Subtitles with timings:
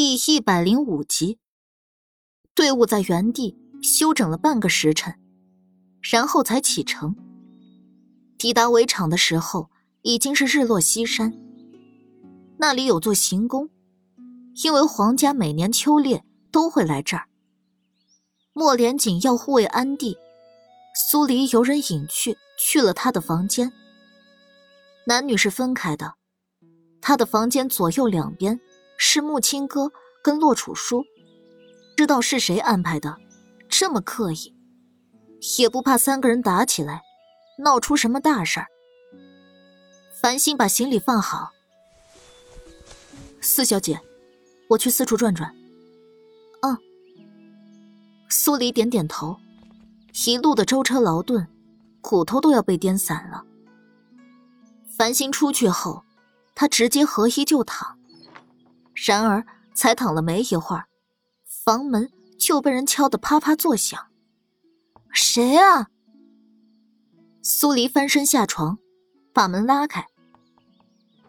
[0.00, 1.40] 第一百零五集，
[2.54, 5.18] 队伍在原地休整了半个时辰，
[6.00, 7.16] 然后才启程。
[8.38, 9.70] 抵达围场的时候，
[10.02, 11.34] 已经是日落西山。
[12.58, 13.70] 那里有座行宫，
[14.62, 17.26] 因为皇家每年秋猎都会来这儿。
[18.52, 20.16] 莫连锦要护卫安帝，
[20.94, 23.72] 苏黎由人引去，去了他的房间。
[25.08, 26.14] 男女是分开的，
[27.00, 28.60] 他的房间左右两边。
[28.98, 29.90] 是木青哥
[30.22, 31.04] 跟洛楚书，
[31.96, 33.16] 知道是谁安排的，
[33.68, 34.52] 这么刻意，
[35.58, 37.00] 也不怕三个人打起来，
[37.60, 38.66] 闹出什么大事儿。
[40.20, 41.52] 繁星把行李放好，
[43.40, 44.00] 四小姐，
[44.68, 45.54] 我去四处转转。
[46.62, 46.76] 嗯。
[48.28, 49.38] 苏黎点点头，
[50.26, 51.46] 一路的舟车劳顿，
[52.00, 53.44] 骨头都要被颠散了。
[54.96, 56.02] 繁星出去后，
[56.56, 57.97] 他直接合衣就躺。
[59.06, 60.86] 然而，才躺了没一会儿，
[61.64, 64.08] 房门就被人敲得啪啪作响。
[65.12, 65.88] 谁啊？
[67.42, 68.78] 苏黎翻身下床，
[69.32, 70.06] 把门拉开。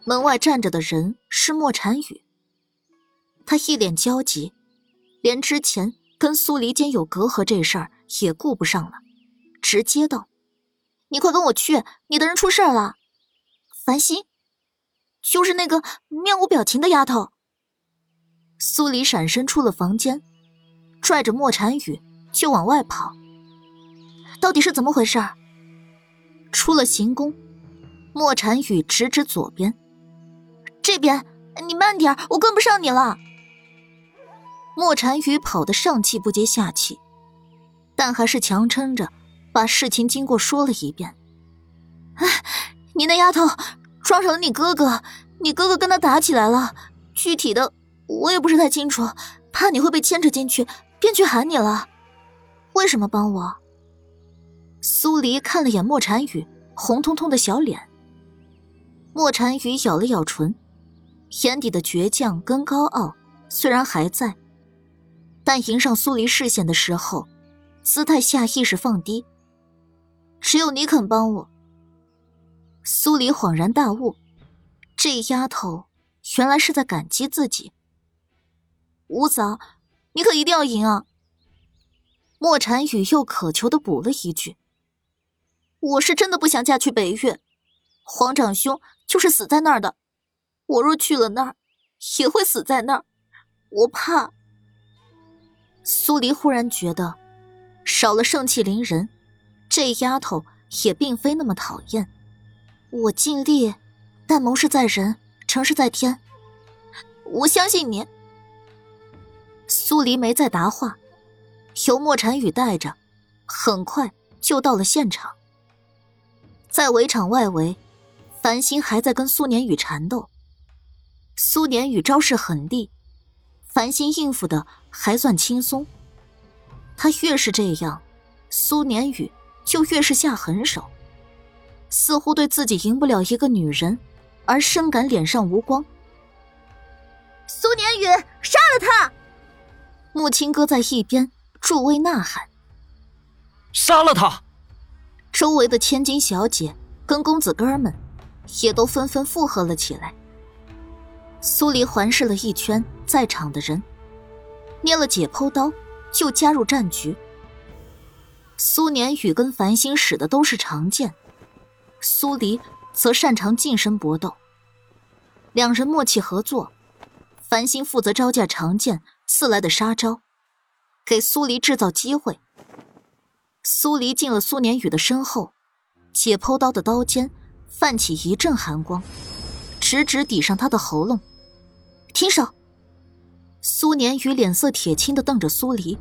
[0.04, 2.24] 门外站着的人是莫禅雨。
[3.46, 4.52] 他一脸焦急，
[5.22, 8.92] 连之前跟苏黎间有隔阂这事儿也顾不上了，
[9.62, 10.28] 直接道
[11.08, 12.96] ：“你快跟我去，你的人出事了。”
[13.84, 14.24] 繁星，
[15.22, 17.30] 就是那个面无表情的丫头。
[18.62, 20.20] 苏黎闪身出了房间，
[21.00, 23.10] 拽着莫禅雨就往外跑。
[24.38, 25.18] 到底是怎么回事？
[26.52, 27.32] 出了行宫，
[28.12, 29.74] 莫禅雨指指左边
[30.82, 31.24] ：“这边，
[31.66, 33.16] 你慢点，我跟不上你了。”
[34.76, 36.98] 莫禅雨跑得上气不接下气，
[37.96, 39.08] 但还是强撑着
[39.54, 41.16] 把事情经过说了一遍。
[42.16, 42.26] “哎，
[42.94, 43.46] 你那丫头
[44.02, 45.02] 撞上了你哥哥，
[45.40, 46.74] 你哥哥跟他打起来了，
[47.14, 47.72] 具体的……”
[48.18, 49.08] 我也不是太清楚，
[49.52, 50.66] 怕你会被牵扯进去，
[50.98, 51.88] 便去喊你了。
[52.72, 53.56] 为什么帮我？
[54.80, 57.88] 苏黎看了眼莫禅雨红彤彤的小脸。
[59.12, 60.54] 莫禅雨咬了咬唇，
[61.42, 63.14] 眼底的倔强跟高傲
[63.48, 64.34] 虽然还在，
[65.44, 67.28] 但迎上苏黎视线的时候，
[67.82, 69.24] 姿态下意识放低。
[70.40, 71.48] 只有你肯帮我。
[72.82, 74.16] 苏黎恍然大悟，
[74.96, 75.84] 这丫头
[76.38, 77.72] 原来是在感激自己。
[79.10, 79.58] 吴嫂，
[80.12, 81.04] 你可一定要赢啊！
[82.38, 84.56] 莫禅雨又渴求的补了一句
[85.80, 87.40] ：“我是真的不想嫁去北岳，
[88.04, 89.96] 皇长兄就是死在那儿的。
[90.66, 91.56] 我若去了那儿，
[92.20, 93.04] 也会死在那儿。
[93.70, 94.30] 我怕。”
[95.82, 97.16] 苏黎忽然觉得，
[97.84, 99.08] 少了盛气凌人，
[99.68, 100.44] 这丫头
[100.84, 102.08] 也并非那么讨厌。
[102.90, 103.74] 我尽力，
[104.28, 105.16] 但谋事在人，
[105.48, 106.20] 成事在天。
[107.24, 108.06] 我相信你。
[109.70, 110.96] 苏黎没再答话，
[111.86, 112.96] 由莫禅雨带着，
[113.46, 114.10] 很快
[114.40, 115.30] 就到了现场。
[116.68, 117.76] 在围场外围，
[118.42, 120.28] 繁星还在跟苏年雨缠斗。
[121.36, 122.90] 苏年雨招式狠厉，
[123.64, 125.86] 繁星应付的还算轻松。
[126.96, 128.02] 他越是这样，
[128.50, 129.30] 苏年雨
[129.64, 130.84] 就越是下狠手，
[131.88, 133.96] 似乎对自己赢不了一个女人
[134.46, 135.84] 而深感脸上无光。
[137.46, 138.04] 苏年雨，
[138.42, 139.12] 杀了他！
[140.12, 142.48] 木青哥在一边助威呐喊
[143.72, 144.42] ：“杀了他！”
[145.32, 146.74] 周围的千金小姐
[147.06, 147.94] 跟公子哥们
[148.60, 150.12] 也都纷纷附和了起来。
[151.40, 153.82] 苏黎环视了一圈在场的人，
[154.82, 155.72] 捏了解剖刀
[156.12, 157.16] 就加入战局。
[158.56, 161.14] 苏年宇跟繁星使的都是长剑，
[162.00, 162.60] 苏黎
[162.92, 164.34] 则擅长近身搏斗。
[165.52, 166.72] 两人默契合作，
[167.40, 169.00] 繁星负责招架长剑。
[169.32, 170.22] 刺来的杀招，
[171.06, 172.40] 给苏黎制造机会。
[173.62, 175.52] 苏黎进了苏年宇的身后，
[176.12, 177.30] 解剖刀的刀尖
[177.68, 179.00] 泛起一阵寒光，
[179.78, 181.20] 直直抵上他的喉咙。
[182.12, 182.48] 停手！
[183.62, 185.96] 苏年宇脸色铁青的瞪着苏黎。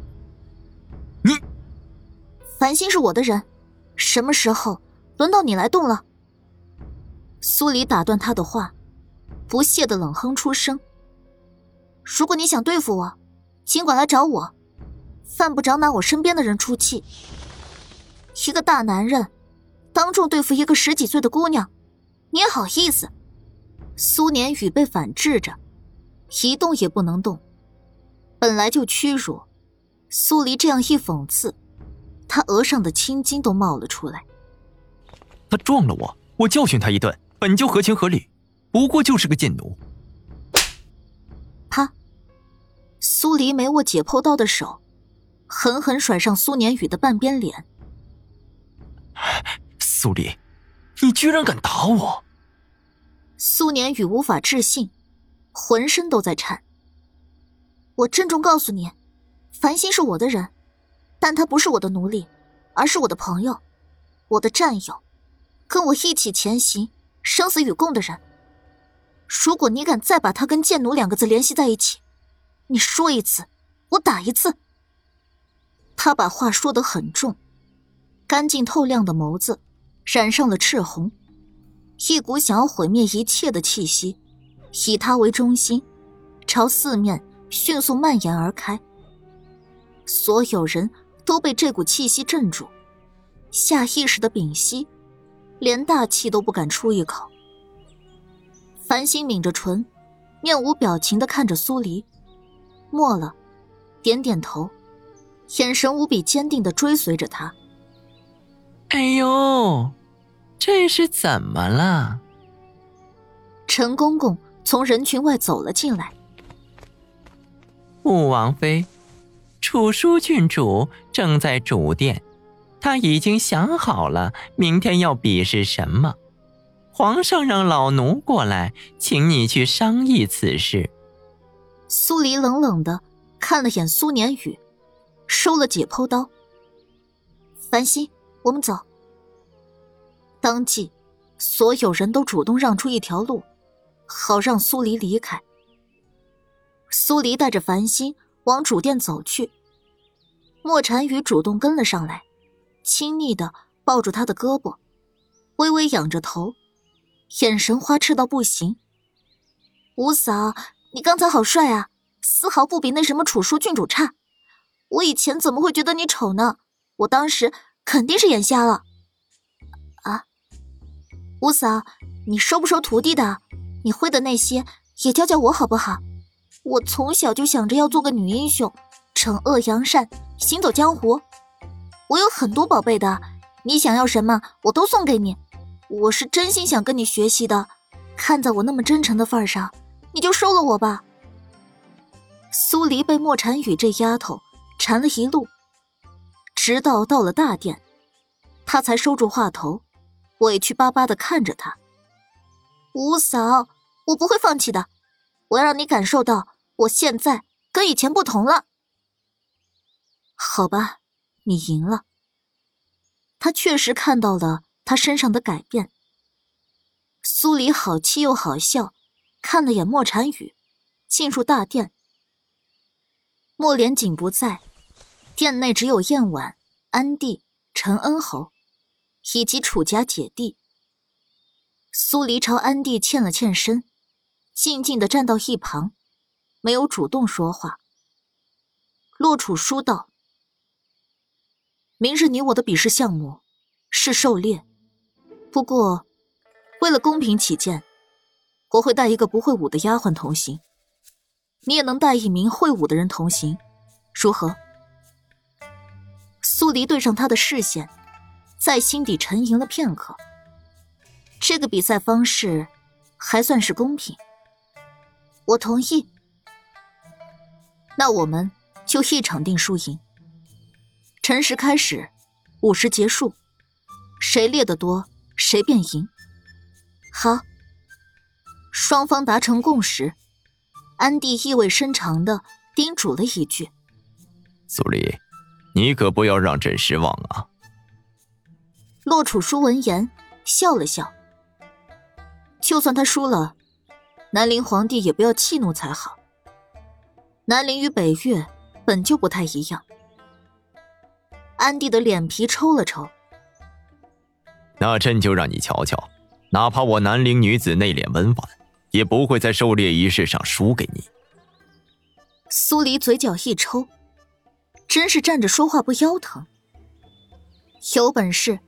[1.23, 1.37] 你，
[2.57, 3.43] 繁星是我的人，
[3.95, 4.81] 什么时候
[5.17, 6.03] 轮到你来动了？
[7.41, 8.73] 苏黎打断他的话，
[9.47, 10.79] 不屑的冷哼出声。
[12.03, 13.18] 如果你想对付我，
[13.69, 14.55] 尽管来找我，
[15.23, 17.03] 犯不着拿我身边的人出气。
[18.47, 19.27] 一个大男人，
[19.93, 21.69] 当众对付一个十几岁的姑娘，
[22.31, 23.11] 你好意思？
[23.95, 25.53] 苏年宇被反制着，
[26.41, 27.39] 一动也不能动。
[28.39, 29.39] 本来就屈辱，
[30.09, 31.53] 苏黎这样一讽刺，
[32.27, 34.25] 他额上的青筋都冒了出来。
[35.47, 38.31] 他撞了我，我教训他一顿，本就合情合理，
[38.71, 39.77] 不过就是个贱奴。
[42.99, 44.81] 苏黎没握解剖刀的手，
[45.47, 47.65] 狠狠甩上苏年宇的半边脸。
[49.79, 50.37] 苏黎，
[51.01, 52.23] 你居然敢打我！
[53.37, 54.89] 苏年宇无法置信，
[55.51, 56.61] 浑身都在颤。
[57.95, 58.91] 我郑重告诉你，
[59.51, 60.49] 繁星是我的人，
[61.19, 62.27] 但他不是我的奴隶，
[62.73, 63.59] 而是我的朋友，
[64.27, 65.01] 我的战友，
[65.67, 66.89] 跟我一起前行、
[67.23, 68.19] 生死与共的人。
[69.27, 71.99] 如果你敢再把他跟贱奴两个字联系在一起，
[72.71, 73.45] 你说一次，
[73.89, 74.55] 我打一次。
[75.95, 77.35] 他把话说得很重，
[78.27, 79.59] 干净透亮的眸子
[80.05, 81.11] 染上了赤红。
[82.07, 84.19] 一股想要毁灭一切的气息，
[84.87, 85.81] 以他为中心，
[86.45, 87.19] 朝四面
[87.49, 88.79] 迅速蔓延而开。
[90.05, 90.87] 所有人
[91.25, 92.67] 都被这股气息镇住，
[93.49, 94.87] 下意识的屏息，
[95.57, 97.27] 连大气都不敢出一口。
[98.85, 99.83] 繁星抿着唇，
[100.43, 102.05] 面无表情的看着苏黎，
[102.91, 103.33] 默了，
[104.01, 104.69] 点点头，
[105.57, 107.53] 眼神无比坚定的追随着他。
[108.89, 109.91] 哎呦！
[110.57, 112.19] 这是怎么了？
[113.67, 116.11] 陈公公从人群外走了进来。
[118.01, 118.85] 穆王妃，
[119.61, 122.21] 楚书郡主正在主殿，
[122.81, 126.15] 他已经想好了明天要比试什么。
[126.91, 130.89] 皇上让老奴过来，请你去商议此事。
[131.91, 133.01] 苏黎冷冷的
[133.39, 134.59] 看了眼苏年宇，
[135.25, 136.29] 收了解剖刀。
[137.71, 138.07] 繁星，
[138.43, 138.77] 我们走。
[140.39, 140.91] 当即，
[141.39, 143.41] 所有人都主动让出一条路，
[144.05, 145.41] 好让苏黎离开。
[146.91, 148.13] 苏黎带着繁星
[148.43, 149.51] 往主殿走去，
[150.61, 152.21] 莫禅雨主动跟了上来，
[152.83, 153.51] 亲昵的
[153.83, 154.75] 抱住他的胳膊，
[155.55, 156.53] 微微仰着头，
[157.41, 158.77] 眼神花痴到不行。
[159.95, 160.53] 五嫂，
[160.91, 161.89] 你刚才好帅啊，
[162.19, 164.13] 丝毫不比那什么楚书郡主差。
[164.89, 166.57] 我以前怎么会觉得你丑呢？
[166.97, 167.53] 我当时
[167.85, 168.81] 肯定是眼瞎了。
[170.01, 170.23] 啊
[171.41, 171.83] 五嫂，
[172.27, 173.37] 你收不收徒弟的？
[173.83, 174.65] 你会的那些
[175.03, 175.97] 也教教我好不好？
[176.63, 178.73] 我从小就想着要做个女英雄，
[179.13, 180.09] 惩恶扬善，
[180.39, 181.21] 行走江湖。
[182.09, 183.21] 我有很多宝贝的，
[183.63, 185.37] 你想要什么我都送给你。
[185.87, 187.67] 我是真心想跟你学习的，
[188.17, 189.71] 看在我那么真诚的份上，
[190.13, 191.03] 你就收了我吧。
[192.51, 194.41] 苏黎被莫禅雨这丫头
[194.79, 195.47] 缠了一路，
[196.55, 197.81] 直到到了大殿，
[198.65, 199.81] 他才收住话头。
[200.39, 201.77] 委屈巴巴的看着他，
[202.93, 203.67] 五嫂，
[204.07, 204.87] 我不会放弃的，
[205.49, 206.47] 我要让你感受到
[206.77, 208.63] 我现在跟以前不同了。
[210.35, 210.99] 好吧，
[211.43, 212.03] 你赢了。
[213.37, 215.91] 他确实看到了他身上的改变。
[217.21, 218.93] 苏黎好气又好笑，
[219.41, 220.55] 看了眼莫禅雨，
[221.07, 221.91] 进入大殿。
[223.55, 224.61] 莫连锦不在，
[225.35, 226.57] 殿内只有燕婉、
[226.91, 227.43] 安帝、
[227.73, 228.51] 陈恩侯。
[229.33, 230.57] 以及楚家姐弟，
[231.91, 233.83] 苏黎朝安帝欠了欠身，
[234.55, 235.91] 静静的站到一旁，
[236.61, 237.77] 没有主动说话。
[239.17, 240.09] 洛楚书道
[241.99, 243.41] ：“明日你我的比试项目
[243.91, 244.65] 是狩猎，
[245.51, 246.07] 不过
[246.81, 247.83] 为了公平起见，
[248.71, 250.59] 我会带一个不会武的丫鬟同行，
[251.61, 253.57] 你也能带一名会武的人同行，
[254.13, 254.55] 如何？”
[256.41, 257.89] 苏黎对上他的视线。
[258.59, 260.17] 在心底沉吟了片刻。
[261.39, 262.67] 这个比赛方式
[263.15, 264.13] 还算是公平，
[265.45, 266.09] 我同意。
[267.97, 268.51] 那我们
[268.85, 269.97] 就一场定输赢。
[271.21, 272.09] 辰时开始，
[272.61, 273.33] 午时结束，
[274.19, 275.05] 谁猎得多，
[275.37, 276.09] 谁便赢。
[277.13, 277.39] 好，
[278.81, 280.13] 双方达成共识。
[280.95, 282.43] 安迪意味深长的
[282.73, 283.69] 叮嘱了一句
[284.67, 285.19] ：“苏黎，
[285.75, 287.47] 你可不要让朕失望啊。”
[289.03, 290.09] 洛楚书闻言
[290.45, 291.11] 笑了笑，
[292.61, 293.55] 就算他输了，
[294.31, 296.17] 南陵皇帝也不要气怒才好。
[297.45, 298.47] 南陵与北越
[298.85, 299.83] 本就不太一样。
[301.57, 303.09] 安帝的脸皮抽了抽，
[304.79, 306.09] 那朕就让你瞧瞧，
[306.51, 308.49] 哪怕我南陵女子内敛温婉，
[308.91, 311.03] 也不会在狩猎仪式上输给你。
[312.49, 313.87] 苏黎嘴角一抽，
[314.87, 316.47] 真是站着说话不腰疼。
[317.95, 318.59] 有本事！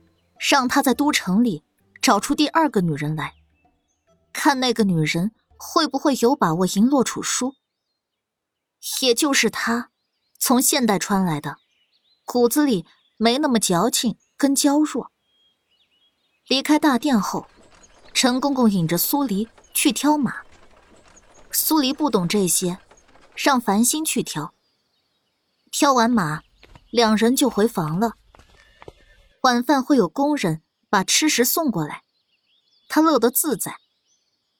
[0.50, 1.62] 让他在都城里
[2.00, 3.34] 找出第二个女人来，
[4.32, 7.54] 看那个女人会不会有把握赢洛楚书。
[9.02, 9.90] 也就是他，
[10.40, 11.58] 从现代穿来的，
[12.24, 12.84] 骨子里
[13.16, 15.12] 没那么矫情跟娇弱。
[16.48, 17.46] 离开大殿后，
[18.12, 20.42] 陈公公引着苏黎去挑马。
[21.50, 22.78] 苏黎不懂这些，
[23.34, 24.54] 让繁星去挑。
[25.70, 26.42] 挑完马，
[26.90, 28.14] 两人就回房了。
[29.42, 32.04] 晚饭会有工人把吃食送过来，
[32.88, 33.76] 他乐得自在，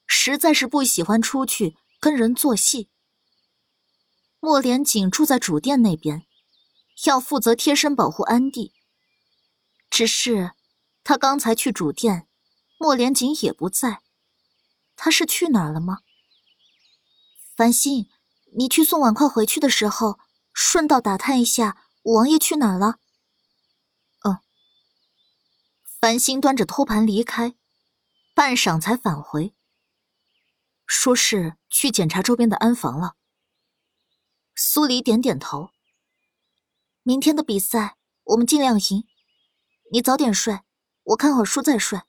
[0.07, 2.89] 实在是不喜欢出去跟人做戏。
[4.41, 6.27] 莫连锦住在主殿那边，
[7.05, 8.73] 要负责贴身保护安帝。
[9.89, 10.53] 只是
[11.05, 12.27] 他刚才去主殿，
[12.79, 14.01] 莫连锦也不在，
[15.05, 15.99] 他是去哪儿了吗？
[17.57, 18.09] 繁星，
[18.57, 20.21] 你去送碗筷回去的时候。
[20.53, 23.01] 顺道打探一下，五王爷去哪儿了？
[24.25, 24.39] 嗯。
[26.01, 27.57] 繁星端着托盘离开，
[28.33, 29.53] 半晌才返回，
[30.87, 33.17] 说是去检查周边的安防了。
[34.55, 35.71] 苏黎点点头。
[37.03, 39.05] 明天的比赛我们尽量赢，
[39.91, 40.61] 你早点睡，
[41.03, 42.03] 我看会书再睡。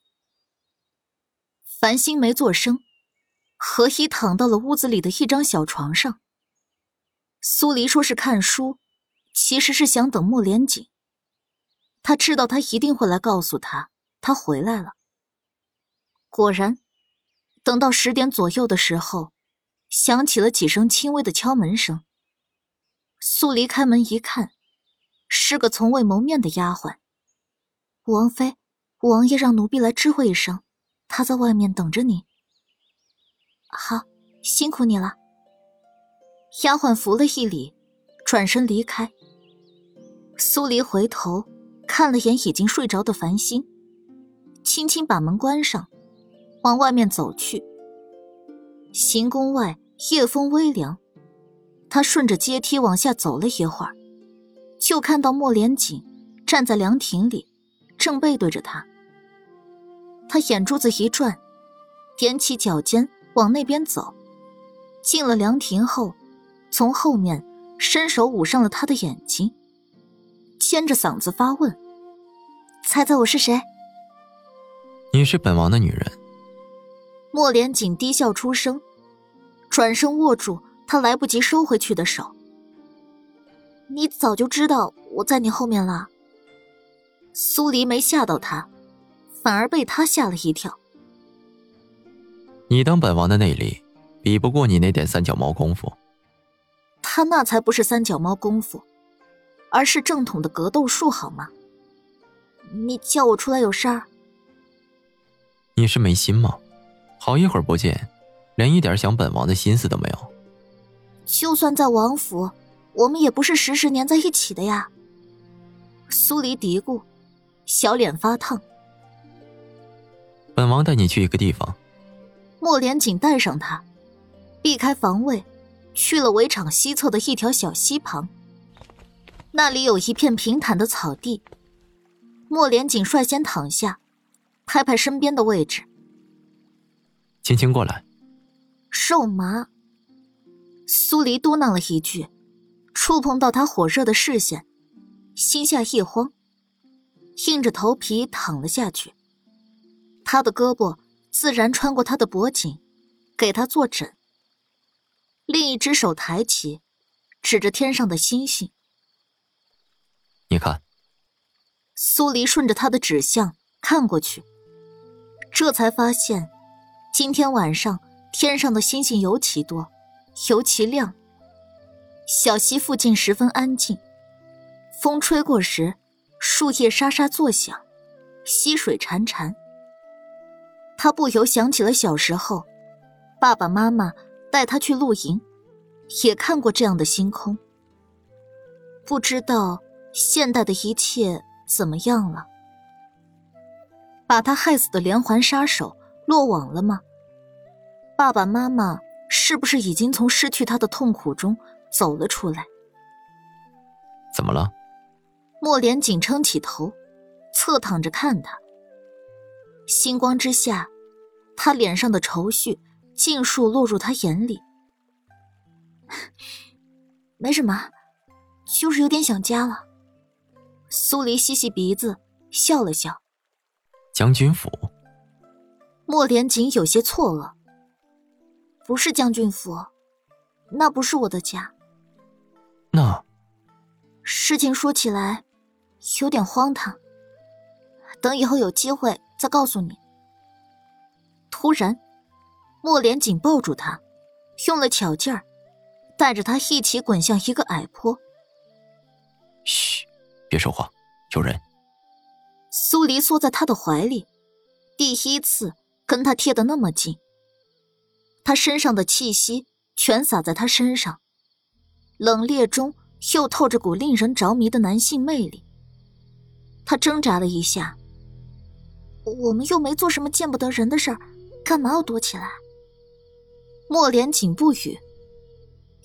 [1.83, 2.81] 繁星没做声，
[3.57, 6.21] 何以躺到了屋子里的一张小床上。
[7.41, 8.79] 苏黎说是看书，
[9.33, 10.87] 其实是想等莫连锦。
[12.01, 13.89] 他知道他一定会来告诉他
[14.21, 14.93] 他回来了。
[16.29, 16.79] 果然，
[17.63, 19.33] 等到十点左右的时候，
[19.89, 22.05] 响起了几声轻微的敲门声。
[23.19, 24.53] 苏黎开门一看，
[25.27, 26.95] 是个从未谋面的丫鬟。
[28.05, 28.55] 王妃，
[28.99, 30.63] 王爷让奴婢来知会一声，
[31.15, 32.23] 他在外面等着你。
[33.69, 34.01] 好，
[34.41, 35.13] 辛苦你了。
[36.63, 37.71] 丫鬟扶了一礼，
[38.25, 39.11] 转身离开。
[40.39, 41.45] 苏黎回头
[41.87, 43.63] 看了眼已经睡着的繁星，
[44.63, 45.87] 轻轻把门关上，
[46.63, 47.63] 往外面走去。
[48.91, 49.77] 行宫外
[50.09, 50.97] 夜风微凉，
[51.91, 53.95] 他顺着阶梯往下走了一会儿，
[54.79, 56.03] 就看到莫连锦
[56.47, 57.53] 站在凉亭里，
[57.99, 58.87] 正背对着他。
[60.33, 61.37] 他眼珠子一转，
[62.17, 64.15] 踮起脚尖往那边走，
[65.03, 66.11] 进了凉亭后。
[66.71, 67.45] 从后面
[67.77, 69.53] 伸手捂上了他的眼睛，
[70.59, 71.77] 牵着嗓子发问
[72.83, 73.61] ：“猜猜我是谁
[75.13, 76.11] ？”“你是本王的女人。”
[77.31, 78.81] 莫连锦低笑出声，
[79.69, 82.31] 转身握住他来不及收回去的手。
[83.93, 86.07] “你早就知道我在你后面了。”
[87.33, 88.67] 苏黎没吓到他，
[89.43, 90.79] 反而被他吓了一跳。
[92.69, 93.83] “你当本王的内力，
[94.21, 95.91] 比不过你那点三脚猫功夫。”
[97.05, 98.81] 他那才不是三脚猫功夫，
[99.69, 101.49] 而是正统的格斗术，好吗？
[102.71, 104.03] 你叫我出来有事儿？
[105.75, 106.57] 你是没心吗？
[107.19, 108.07] 好一会儿不见，
[108.55, 110.33] 连一点想本王的心思都没有。
[111.25, 112.49] 就算在王府，
[112.93, 114.89] 我们也不是时时粘在一起的呀。
[116.09, 117.01] 苏黎嘀咕，
[117.65, 118.59] 小脸发烫。
[120.55, 121.75] 本王带你去一个地方。
[122.59, 123.83] 莫连锦带上他，
[124.61, 125.43] 避开防卫。
[125.95, 128.27] 去了围场西侧的一条小溪旁，
[129.51, 131.43] 那里有一片平坦的草地。
[132.49, 133.99] 莫连锦率先躺下，
[134.65, 135.83] 拍拍身边的位置，
[137.43, 138.03] 青青过来。
[139.07, 139.67] 肉麻。
[140.87, 142.27] 苏黎嘟囔了一句，
[142.95, 144.65] 触碰到他火热的视线，
[145.35, 146.33] 心下一慌，
[147.47, 149.13] 硬着头皮躺了下去。
[150.33, 150.97] 他的胳膊
[151.31, 152.79] 自然穿过他的脖颈，
[153.37, 154.17] 给他坐枕。
[155.45, 156.81] 另一只手抬起，
[157.43, 158.71] 指着天上的星星。
[160.49, 160.81] 你看，
[161.93, 164.43] 苏黎顺着他的指向看过去，
[165.51, 166.49] 这才发现，
[167.13, 167.99] 今天晚上
[168.31, 169.91] 天上的星星尤其多，
[170.49, 171.13] 尤其亮。
[172.25, 173.99] 小溪附近十分安静，
[174.99, 175.93] 风吹过时，
[176.39, 177.79] 树叶沙沙作响，
[178.43, 179.53] 溪水潺潺。
[181.03, 182.63] 他不由想起了小时候，
[183.41, 184.13] 爸爸妈妈。
[184.49, 185.41] 带他去露营，
[186.23, 187.57] 也看过这样的星空。
[189.05, 189.81] 不知道
[190.13, 192.45] 现代的一切怎么样了？
[194.27, 197.01] 把他害死的连环杀手落网了吗？
[198.15, 201.57] 爸爸妈妈是不是已经从失去他的痛苦中
[201.91, 202.63] 走了出来？
[204.33, 204.69] 怎么了？
[205.59, 206.93] 莫莲紧撑起头，
[207.53, 208.55] 侧躺着看他。
[209.87, 210.87] 星光之下，
[211.55, 212.79] 他脸上的愁绪。
[213.15, 214.59] 尽数落入他眼里，
[217.37, 217.91] 没什么，
[218.65, 219.85] 就是有点想家了。
[220.89, 222.17] 苏黎吸吸鼻子，
[222.49, 223.21] 笑了笑。
[224.15, 224.67] 将军府。
[226.07, 227.51] 莫连锦有些错愕。
[228.83, 229.77] 不是将军府，
[230.71, 231.71] 那不是我的家。
[232.89, 233.23] 那，
[234.23, 235.43] 事情说起来
[236.19, 236.97] 有点荒唐。
[238.19, 239.95] 等以后有机会再告诉你。
[241.53, 241.95] 突然。
[242.81, 244.01] 莫连锦抱住他，
[244.67, 245.43] 用了巧劲儿，
[246.17, 248.17] 带着他一起滚向一个矮坡。
[249.63, 250.03] 嘘，
[250.49, 250.89] 别说话，
[251.35, 251.55] 有人。
[252.71, 254.25] 苏黎缩在他的怀里，
[254.97, 255.73] 第一次
[256.07, 257.17] 跟他贴得那么近。
[258.43, 261.19] 他身上的气息全洒在他身上，
[262.17, 262.95] 冷冽中
[263.35, 265.63] 又透着股令人着迷的男性魅力。
[266.83, 267.95] 他挣扎了一下，
[269.23, 271.17] 我们又没做什么见不得人的事儿，
[271.63, 272.49] 干嘛要躲起来？
[273.89, 274.97] 莫连锦不语，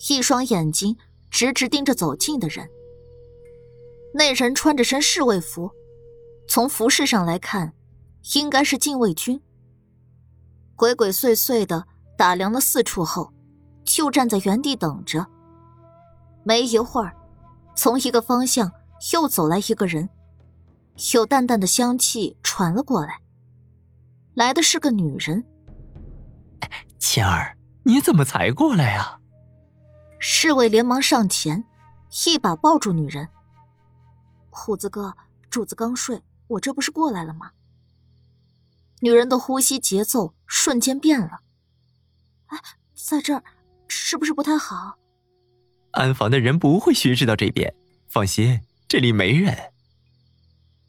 [0.09, 0.97] 一双眼睛
[1.29, 2.69] 直直盯着走近的人。
[4.13, 5.71] 那人穿着身侍卫服，
[6.47, 7.73] 从服饰上来看，
[8.35, 9.41] 应该是禁卫军。
[10.75, 11.85] 鬼鬼祟祟的。
[12.17, 13.31] 打量了四处后，
[13.85, 15.25] 就站在原地等着。
[16.43, 17.15] 没一会儿，
[17.77, 18.69] 从一个方向
[19.13, 20.09] 又走来一个人，
[21.13, 23.21] 有淡淡的香气传了过来。
[24.33, 25.43] 来的是个女人。
[26.97, 29.19] 倩儿，你怎么才过来啊？
[30.19, 31.63] 侍卫连忙上前，
[32.25, 33.27] 一把抱住女人。
[34.49, 35.15] 虎子哥，
[35.49, 37.51] 主子刚睡，我这不是过来了吗？
[39.01, 41.39] 女人的呼吸节奏瞬间变了。
[42.47, 42.59] 哎，
[42.93, 43.43] 在这儿
[43.87, 44.97] 是不是不太好？
[45.91, 47.73] 安防的人不会巡视到这边，
[48.09, 49.71] 放心，这里没人。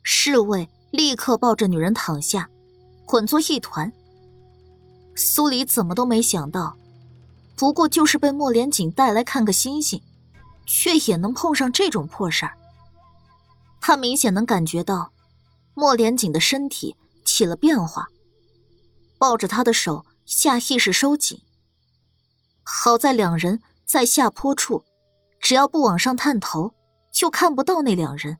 [0.02, 2.50] 侍卫立刻抱着女人躺下，
[3.10, 3.92] 混作一团。
[5.16, 6.76] 苏黎怎么都没想到，
[7.56, 10.00] 不过就是被莫连锦带来看个星星，
[10.64, 12.56] 却也能碰上这种破事儿。
[13.80, 15.10] 他明显能感觉到
[15.74, 18.06] 莫连锦的身体起了变化，
[19.18, 21.40] 抱着他的手下意识收紧。
[22.62, 24.84] 好在两人在下坡处，
[25.40, 26.74] 只要不往上探头，
[27.12, 28.38] 就看不到那两人。